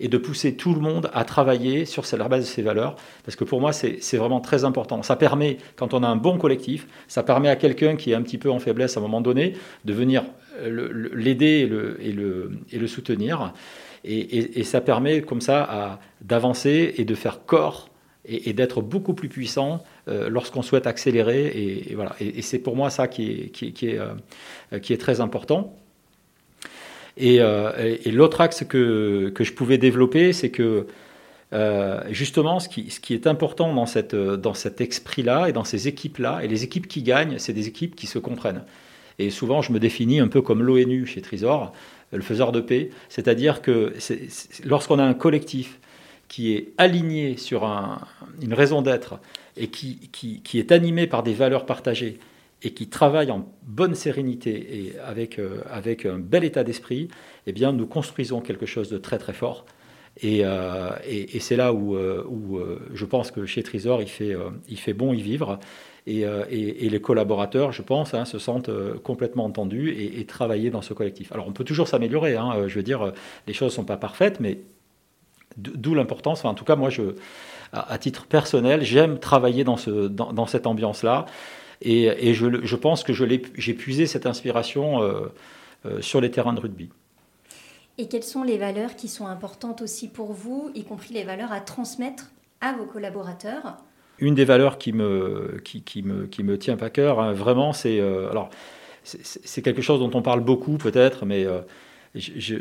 et 0.00 0.08
de 0.08 0.18
pousser 0.18 0.56
tout 0.56 0.74
le 0.74 0.80
monde 0.80 1.10
à 1.14 1.24
travailler 1.24 1.84
sur 1.84 2.04
la 2.16 2.28
base 2.28 2.44
de 2.44 2.48
ces 2.48 2.62
valeurs, 2.62 2.96
parce 3.24 3.36
que 3.36 3.44
pour 3.44 3.60
moi, 3.60 3.72
c'est 3.72 4.16
vraiment 4.16 4.40
très 4.40 4.64
important. 4.64 5.02
Ça 5.02 5.16
permet, 5.16 5.58
quand 5.76 5.94
on 5.94 6.02
a 6.02 6.08
un 6.08 6.16
bon 6.16 6.38
collectif, 6.38 6.86
ça 7.08 7.22
permet 7.22 7.48
à 7.48 7.56
quelqu'un 7.56 7.96
qui 7.96 8.12
est 8.12 8.14
un 8.14 8.22
petit 8.22 8.38
peu 8.38 8.50
en 8.50 8.58
faiblesse 8.58 8.96
à 8.96 9.00
un 9.00 9.02
moment 9.02 9.20
donné, 9.20 9.54
de 9.84 9.92
venir 9.92 10.24
euh, 10.60 11.10
l'aider 11.14 11.46
et 11.46 11.66
le, 11.66 11.98
et, 12.00 12.12
le, 12.12 12.52
et 12.72 12.78
le, 12.78 12.86
soutenir. 12.86 13.52
Et, 14.04 14.60
et, 14.60 14.64
ça 14.64 14.80
permet 14.80 15.22
comme 15.22 15.40
ça 15.40 15.98
d'avancer 16.20 16.94
et 16.96 17.04
de 17.04 17.14
faire 17.14 17.44
corps 17.44 17.88
et, 18.26 18.52
d'être 18.52 18.82
beaucoup 18.82 19.14
plus 19.14 19.28
puissant 19.28 19.82
euh, 20.08 20.28
lorsqu'on 20.28 20.62
souhaite 20.62 20.86
accélérer. 20.86 21.46
Et, 21.46 21.94
voilà. 21.94 22.14
Et, 22.20 22.42
c'est 22.42 22.58
pour 22.58 22.76
moi 22.76 22.90
ça 22.90 23.08
qui 23.08 23.30
est, 23.30 23.48
qui, 23.50 23.88
est, 23.88 23.98
euh, 23.98 24.78
qui 24.80 24.92
est 24.92 24.98
très 24.98 25.20
important. 25.20 25.74
Euh, 27.20 27.96
et, 28.04 28.10
l'autre 28.10 28.40
axe 28.40 28.64
que, 28.64 29.30
que, 29.34 29.44
je 29.44 29.52
pouvais 29.52 29.78
développer, 29.78 30.32
c'est 30.32 30.50
que 30.50 30.86
euh, 31.52 32.02
justement, 32.10 32.60
ce 32.60 32.68
qui, 32.68 32.90
ce 32.90 33.00
qui, 33.00 33.14
est 33.14 33.26
important 33.26 33.72
dans, 33.72 33.86
cette, 33.86 34.14
dans 34.14 34.54
cet 34.54 34.80
esprit-là 34.80 35.48
et 35.48 35.52
dans 35.52 35.64
ces 35.64 35.88
équipes-là, 35.88 36.40
et 36.42 36.48
les 36.48 36.64
équipes 36.64 36.88
qui 36.88 37.02
gagnent, 37.02 37.38
c'est 37.38 37.52
des 37.52 37.68
équipes 37.68 37.96
qui 37.96 38.06
se 38.06 38.18
comprennent. 38.18 38.64
Et 39.18 39.30
souvent, 39.30 39.62
je 39.62 39.72
me 39.72 39.78
définis 39.78 40.20
un 40.20 40.28
peu 40.28 40.42
comme 40.42 40.62
l'ONU 40.62 41.06
chez 41.06 41.22
Trisor, 41.22 41.72
le 42.12 42.20
faiseur 42.20 42.52
de 42.52 42.60
paix, 42.60 42.90
c'est-à-dire 43.08 43.62
que 43.62 43.94
lorsqu'on 44.64 44.98
a 44.98 45.04
un 45.04 45.14
collectif 45.14 45.78
qui 46.28 46.52
est 46.52 46.72
aligné 46.76 47.36
sur 47.36 47.64
un, 47.64 48.00
une 48.42 48.52
raison 48.52 48.82
d'être 48.82 49.18
et 49.56 49.68
qui, 49.68 50.10
qui, 50.12 50.40
qui, 50.42 50.58
est 50.58 50.72
animé 50.72 51.06
par 51.06 51.22
des 51.22 51.32
valeurs 51.32 51.66
partagées, 51.66 52.18
et 52.62 52.72
qui 52.72 52.88
travaillent 52.88 53.30
en 53.30 53.48
bonne 53.62 53.94
sérénité 53.94 54.50
et 54.78 54.98
avec, 54.98 55.38
euh, 55.38 55.60
avec 55.70 56.06
un 56.06 56.18
bel 56.18 56.44
état 56.44 56.64
d'esprit, 56.64 57.08
eh 57.46 57.52
bien, 57.52 57.72
nous 57.72 57.86
construisons 57.86 58.40
quelque 58.40 58.66
chose 58.66 58.88
de 58.88 58.98
très 58.98 59.18
très 59.18 59.32
fort. 59.32 59.66
Et, 60.22 60.40
euh, 60.44 60.90
c'est 61.40 61.56
là 61.56 61.74
où, 61.74 61.94
euh, 61.94 62.78
je 62.94 63.04
pense 63.04 63.30
que 63.30 63.44
chez 63.44 63.62
Trisor, 63.62 64.00
il 64.00 64.08
fait, 64.08 64.34
il 64.68 64.78
fait 64.78 64.94
bon 64.94 65.12
y 65.12 65.20
vivre. 65.20 65.58
Et, 66.06 66.24
les 66.88 67.00
collaborateurs, 67.00 67.72
je 67.72 67.82
pense, 67.82 68.14
hein, 68.14 68.24
se 68.24 68.38
sentent 68.38 68.70
complètement 69.02 69.44
entendus 69.44 69.94
et, 69.98 70.24
travailler 70.24 70.70
dans 70.70 70.80
ce 70.80 70.94
collectif. 70.94 71.32
Alors, 71.32 71.46
on 71.46 71.52
peut 71.52 71.64
toujours 71.64 71.88
s'améliorer. 71.88 72.36
Hein, 72.36 72.66
je 72.68 72.74
veux 72.74 72.82
dire, 72.82 73.12
les 73.46 73.52
choses 73.52 73.72
ne 73.72 73.76
sont 73.76 73.84
pas 73.84 73.98
parfaites, 73.98 74.40
mais 74.40 74.60
d'où 75.58 75.94
l'importance. 75.94 76.44
en 76.46 76.54
tout 76.54 76.64
cas, 76.64 76.76
moi, 76.76 76.88
à, 77.72 77.98
titre 77.98 78.24
personnel, 78.26 78.82
j'aime 78.82 79.18
travailler 79.18 79.64
dans, 79.64 79.76
ce, 79.76 80.08
dans 80.08 80.46
cette 80.46 80.66
ambiance-là. 80.66 81.26
Et, 81.82 82.34
je, 82.34 82.76
pense 82.76 83.04
que 83.04 83.12
j'ai 83.12 83.74
puisé 83.74 84.06
cette 84.06 84.26
inspiration 84.26 85.02
euh, 85.02 85.26
euh, 85.84 86.00
sur 86.00 86.20
les 86.20 86.30
terrains 86.30 86.54
de 86.54 86.60
rugby. 86.60 86.88
Et 87.98 88.08
quelles 88.08 88.24
sont 88.24 88.42
les 88.42 88.58
valeurs 88.58 88.96
qui 88.96 89.08
sont 89.08 89.26
importantes 89.26 89.82
aussi 89.82 90.08
pour 90.08 90.32
vous, 90.32 90.70
y 90.74 90.84
compris 90.84 91.14
les 91.14 91.24
valeurs 91.24 91.52
à 91.52 91.60
transmettre 91.60 92.30
à 92.60 92.72
vos 92.72 92.84
collaborateurs? 92.84 93.76
Une 94.18 94.34
des 94.34 94.44
valeurs 94.44 94.78
qui 94.78 94.92
me, 94.92 95.60
qui, 95.64 96.02
me, 96.02 96.26
qui 96.26 96.42
me 96.42 96.58
tient 96.58 96.78
à 96.78 96.90
cœur, 96.90 97.20
hein, 97.20 97.32
vraiment, 97.32 97.72
c'est 97.72 98.00
euh, 98.00 98.30
alors 98.30 98.50
c'est 99.04 99.62
quelque 99.62 99.82
chose 99.82 100.00
dont 100.00 100.10
on 100.14 100.22
parle 100.22 100.40
beaucoup 100.40 100.78
peut-être, 100.78 101.26
mais 101.26 101.46
je, 102.16 102.56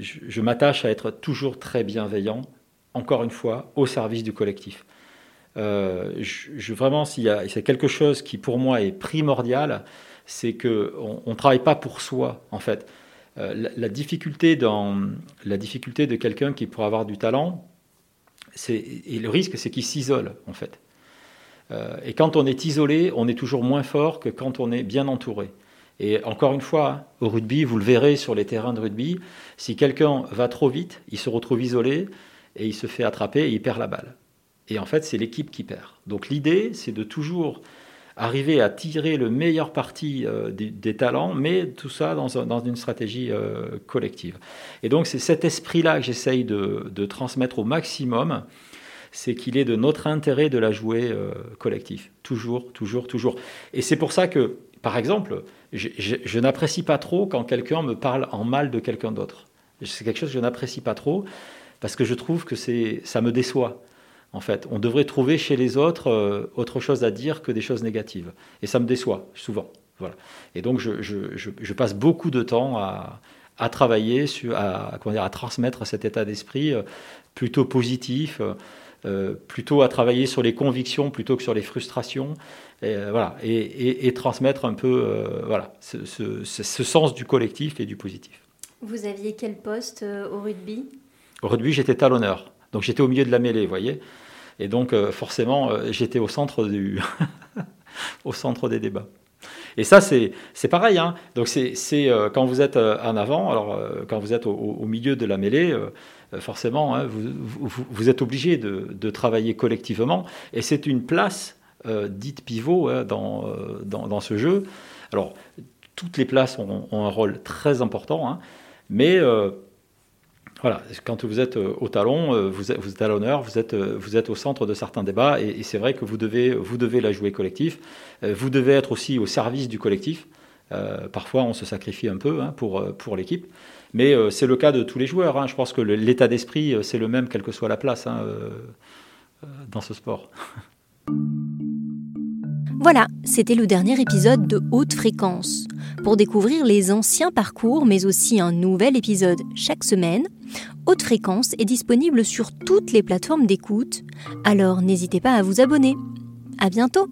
je 0.00 0.40
m'attache 0.40 0.86
à 0.86 0.90
être 0.90 1.10
toujours 1.10 1.58
très 1.58 1.84
bienveillant, 1.84 2.40
encore 2.94 3.22
une 3.22 3.30
fois, 3.30 3.70
au 3.76 3.84
service 3.84 4.22
du 4.22 4.32
collectif. 4.32 4.86
Euh, 5.56 6.22
vraiment, 6.70 7.04
s'il 7.04 7.24
y 7.24 7.30
a, 7.30 7.46
quelque 7.46 7.88
chose 7.88 8.22
qui 8.22 8.38
pour 8.38 8.58
moi 8.58 8.82
est 8.82 8.92
primordial, 8.92 9.84
c'est 10.26 10.54
que 10.54 10.94
on, 10.98 11.30
ne 11.30 11.34
travaille 11.34 11.62
pas 11.62 11.74
pour 11.74 12.00
soi 12.00 12.44
en 12.50 12.58
fait. 12.58 12.86
Euh, 13.38 13.68
la, 13.76 13.88
difficulté 13.88 14.56
de 14.56 16.16
quelqu'un 16.16 16.52
qui 16.52 16.66
pourrait 16.66 16.86
avoir 16.86 17.04
du 17.04 17.18
talent, 17.18 17.68
et 18.68 19.18
le 19.18 19.28
risque, 19.28 19.58
c'est 19.58 19.70
qu'ils 19.70 19.84
s'isolent, 19.84 20.34
en 20.46 20.54
fait. 20.54 20.78
Euh, 21.70 21.96
et 22.04 22.14
quand 22.14 22.36
on 22.36 22.46
est 22.46 22.64
isolé, 22.64 23.12
on 23.14 23.28
est 23.28 23.34
toujours 23.34 23.62
moins 23.62 23.82
fort 23.82 24.20
que 24.20 24.28
quand 24.30 24.60
on 24.60 24.72
est 24.72 24.82
bien 24.82 25.08
entouré. 25.08 25.50
Et 25.98 26.22
encore 26.24 26.52
une 26.52 26.60
fois, 26.60 27.04
au 27.20 27.28
rugby, 27.28 27.64
vous 27.64 27.78
le 27.78 27.84
verrez 27.84 28.16
sur 28.16 28.34
les 28.34 28.44
terrains 28.46 28.72
de 28.72 28.80
rugby, 28.80 29.18
si 29.56 29.76
quelqu'un 29.76 30.24
va 30.30 30.48
trop 30.48 30.68
vite, 30.68 31.02
il 31.10 31.18
se 31.18 31.28
retrouve 31.28 31.62
isolé 31.62 32.08
et 32.54 32.66
il 32.66 32.74
se 32.74 32.86
fait 32.86 33.04
attraper 33.04 33.42
et 33.42 33.50
il 33.50 33.60
perd 33.62 33.78
la 33.78 33.86
balle. 33.86 34.14
Et 34.68 34.78
en 34.78 34.86
fait, 34.86 35.04
c'est 35.04 35.18
l'équipe 35.18 35.50
qui 35.50 35.62
perd. 35.62 35.88
Donc 36.06 36.28
l'idée, 36.28 36.72
c'est 36.74 36.92
de 36.92 37.04
toujours 37.04 37.60
arriver 38.16 38.62
à 38.62 38.70
tirer 38.70 39.18
le 39.18 39.28
meilleur 39.28 39.72
parti 39.72 40.24
euh, 40.26 40.50
des, 40.50 40.96
talents, 40.96 41.34
mais 41.34 41.68
tout 41.68 41.90
ça 41.90 42.14
dans, 42.14 42.60
une 42.60 42.76
stratégie 42.76 43.30
euh, 43.30 43.78
collective. 43.86 44.38
Et 44.82 44.88
donc 44.88 45.06
c'est 45.06 45.18
cet 45.18 45.44
esprit-là 45.44 45.98
que 45.98 46.06
j'essaye 46.06 46.44
de, 46.44 47.06
transmettre 47.06 47.58
au 47.58 47.64
maximum, 47.64 48.44
c'est 49.12 49.34
qu'il 49.34 49.56
est 49.56 49.64
de 49.64 49.76
notre 49.76 50.06
intérêt 50.06 50.48
de 50.48 50.58
la 50.58 50.72
jouer 50.72 51.10
euh, 51.10 51.32
collectif. 51.58 52.10
Toujours, 52.22 52.72
toujours, 52.72 53.06
toujours. 53.06 53.36
Et 53.74 53.82
c'est 53.82 53.96
pour 53.96 54.12
ça 54.12 54.28
que, 54.28 54.56
par 54.82 54.96
exemple, 54.96 55.42
je, 55.72 56.38
n'apprécie 56.38 56.82
pas 56.82 56.98
trop 56.98 57.26
quand 57.26 57.44
quelqu'un 57.44 57.82
me 57.82 57.94
parle 57.94 58.28
en 58.32 58.44
mal 58.44 58.70
de 58.70 58.78
quelqu'un 58.80 59.12
d'autre. 59.12 59.46
C'est 59.82 60.04
quelque 60.04 60.18
chose 60.18 60.30
que 60.30 60.34
je 60.34 60.40
n'apprécie 60.40 60.80
pas 60.80 60.94
trop 60.94 61.26
parce 61.80 61.96
que 61.96 62.04
je 62.04 62.14
trouve 62.14 62.46
que 62.46 62.56
ça 62.56 63.20
me 63.20 63.30
déçoit. 63.30 63.82
En 64.36 64.40
fait, 64.40 64.68
on 64.70 64.78
devrait 64.78 65.06
trouver 65.06 65.38
chez 65.38 65.56
les 65.56 65.78
autres 65.78 66.10
euh, 66.10 66.52
autre 66.56 66.78
chose 66.78 67.04
à 67.04 67.10
dire 67.10 67.40
que 67.40 67.50
des 67.52 67.62
choses 67.62 67.82
négatives. 67.82 68.32
Et 68.60 68.66
ça 68.66 68.78
me 68.78 68.84
déçoit 68.84 69.30
souvent. 69.34 69.72
Voilà. 69.98 70.14
Et 70.54 70.60
donc, 70.60 70.78
je, 70.78 71.72
passe 71.72 71.94
beaucoup 71.94 72.30
de 72.30 72.42
temps 72.42 72.76
à, 72.76 73.68
travailler, 73.70 74.26
sur, 74.26 74.54
à, 74.54 74.98
dire, 75.06 75.22
à 75.22 75.30
transmettre 75.30 75.86
cet 75.86 76.04
état 76.04 76.26
d'esprit 76.26 76.74
euh, 76.74 76.82
plutôt 77.34 77.64
positif. 77.64 78.42
Euh, 79.06 79.34
plutôt 79.48 79.80
à 79.80 79.88
travailler 79.88 80.26
sur 80.26 80.42
les 80.42 80.54
convictions 80.54 81.10
plutôt 81.10 81.36
que 81.36 81.42
sur 81.42 81.54
les 81.54 81.62
frustrations, 81.62 82.34
et, 82.82 82.96
voilà, 83.10 83.36
et, 83.42 84.12
transmettre 84.14 84.64
un 84.64 84.74
peu 84.74 85.44
voilà, 85.46 85.72
ce, 85.80 86.42
sens 86.44 87.14
du 87.14 87.24
collectif 87.24 87.78
et 87.78 87.86
du 87.86 87.94
positif. 87.94 88.42
Vous 88.82 89.06
aviez 89.06 89.34
quel 89.34 89.54
poste 89.54 90.04
au 90.32 90.40
rugby? 90.40 90.86
Au 91.42 91.48
rugby, 91.48 91.72
j'étais 91.72 91.94
talonneur. 91.94 92.50
Donc 92.72 92.82
j'étais 92.82 93.02
au 93.02 93.08
milieu 93.08 93.24
de 93.24 93.30
la 93.30 93.38
mêlée, 93.38 93.62
vous 93.62 93.68
voyez. 93.68 94.00
Et 94.58 94.68
donc 94.68 94.92
euh, 94.92 95.12
forcément, 95.12 95.70
euh, 95.70 95.92
j'étais 95.92 96.18
au 96.18 96.28
centre 96.28 96.64
du, 96.66 97.00
au 98.24 98.32
centre 98.32 98.68
des 98.68 98.80
débats. 98.80 99.06
Et 99.76 99.84
ça, 99.84 100.00
c'est 100.00 100.32
pareil. 100.70 100.96
Hein. 100.96 101.14
Donc 101.34 101.48
c'est 101.48 101.74
euh, 101.92 102.30
quand 102.30 102.46
vous 102.46 102.62
êtes 102.62 102.76
en 102.76 103.16
avant, 103.16 103.50
alors 103.50 103.78
quand 104.08 104.18
vous 104.18 104.32
êtes 104.32 104.46
au, 104.46 104.86
milieu 104.86 105.16
de 105.16 105.26
la 105.26 105.36
mêlée, 105.36 105.76
forcément, 106.38 106.96
hein, 106.96 107.04
vous, 107.06 107.68
vous, 107.90 108.08
êtes 108.08 108.22
obligé 108.22 108.56
de, 108.56 108.88
de, 108.90 109.10
travailler 109.10 109.54
collectivement. 109.54 110.24
Et 110.54 110.62
c'est 110.62 110.86
une 110.86 111.02
place 111.02 111.58
dite 112.08 112.42
pivot 112.42 112.88
hein, 112.88 113.04
dans, 113.04 113.54
dans, 113.84 114.08
dans, 114.08 114.20
ce 114.20 114.38
jeu. 114.38 114.62
Alors 115.12 115.34
toutes 115.94 116.16
les 116.16 116.24
places 116.24 116.58
ont, 116.58 116.88
ont 116.90 117.04
un 117.04 117.10
rôle 117.10 117.42
très 117.42 117.82
important, 117.82 118.38
mais 118.88 119.20
voilà, 120.62 120.82
quand 121.04 121.24
vous 121.24 121.38
êtes 121.38 121.58
euh, 121.58 121.74
au 121.80 121.88
talon, 121.88 122.34
euh, 122.34 122.48
vous 122.48 122.72
êtes, 122.72 123.02
à 123.02 123.08
l'honneur, 123.08 123.42
vous 123.42 123.58
êtes, 123.58 123.74
euh, 123.74 123.96
vous 123.98 124.16
êtes 124.16 124.30
au 124.30 124.34
centre 124.34 124.64
de 124.64 124.72
certains 124.72 125.04
débats, 125.04 125.40
et, 125.40 125.62
c'est 125.62 125.76
vrai 125.76 125.92
que 125.92 126.04
vous 126.04 126.16
devez, 126.16 126.54
vous 126.54 126.78
devez 126.78 127.00
la 127.00 127.12
jouer 127.12 127.30
collectif. 127.30 127.78
Vous 128.22 128.48
devez 128.48 128.72
être 128.72 128.92
aussi 128.92 129.18
au 129.18 129.26
service 129.26 129.68
du 129.68 129.78
collectif. 129.78 130.26
parfois, 131.12 131.42
on 131.42 131.52
se 131.52 131.66
sacrifie 131.66 132.08
un 132.08 132.16
peu 132.16 132.40
hein, 132.40 132.54
pour, 132.56 132.94
pour 132.96 133.16
l'équipe, 133.16 133.46
mais 133.92 134.14
c'est 134.30 134.46
le 134.46 134.56
cas 134.56 134.72
de 134.72 134.82
tous 134.82 134.98
les 134.98 135.06
joueurs. 135.06 135.36
Hein. 135.36 135.46
Je 135.46 135.54
pense 135.54 135.74
que 135.74 135.82
l'état 135.82 136.28
d'esprit, 136.28 136.74
c'est 136.82 136.98
le 136.98 137.08
même, 137.08 137.28
quelle 137.28 137.42
que 137.42 137.52
soit 137.52 137.68
la 137.68 137.76
place 137.76 138.06
hein, 138.06 138.24
dans 139.70 139.82
ce 139.82 139.92
sport. 139.92 140.30
Voilà, 142.78 143.06
c'était 143.24 143.54
le 143.54 143.66
dernier 143.66 144.00
épisode 144.00 144.46
de 144.46 144.60
Haute 144.70 144.94
Fréquence. 144.94 145.66
Pour 146.06 146.16
découvrir 146.16 146.64
les 146.64 146.92
anciens 146.92 147.32
parcours, 147.32 147.84
mais 147.84 148.06
aussi 148.06 148.38
un 148.38 148.52
nouvel 148.52 148.96
épisode 148.96 149.40
chaque 149.56 149.82
semaine, 149.82 150.28
Haute 150.86 151.02
Fréquence 151.02 151.54
est 151.58 151.64
disponible 151.64 152.24
sur 152.24 152.52
toutes 152.52 152.92
les 152.92 153.02
plateformes 153.02 153.44
d'écoute, 153.44 154.04
alors 154.44 154.82
n'hésitez 154.82 155.20
pas 155.20 155.34
à 155.34 155.42
vous 155.42 155.60
abonner. 155.60 155.96
À 156.60 156.70
bientôt! 156.70 157.08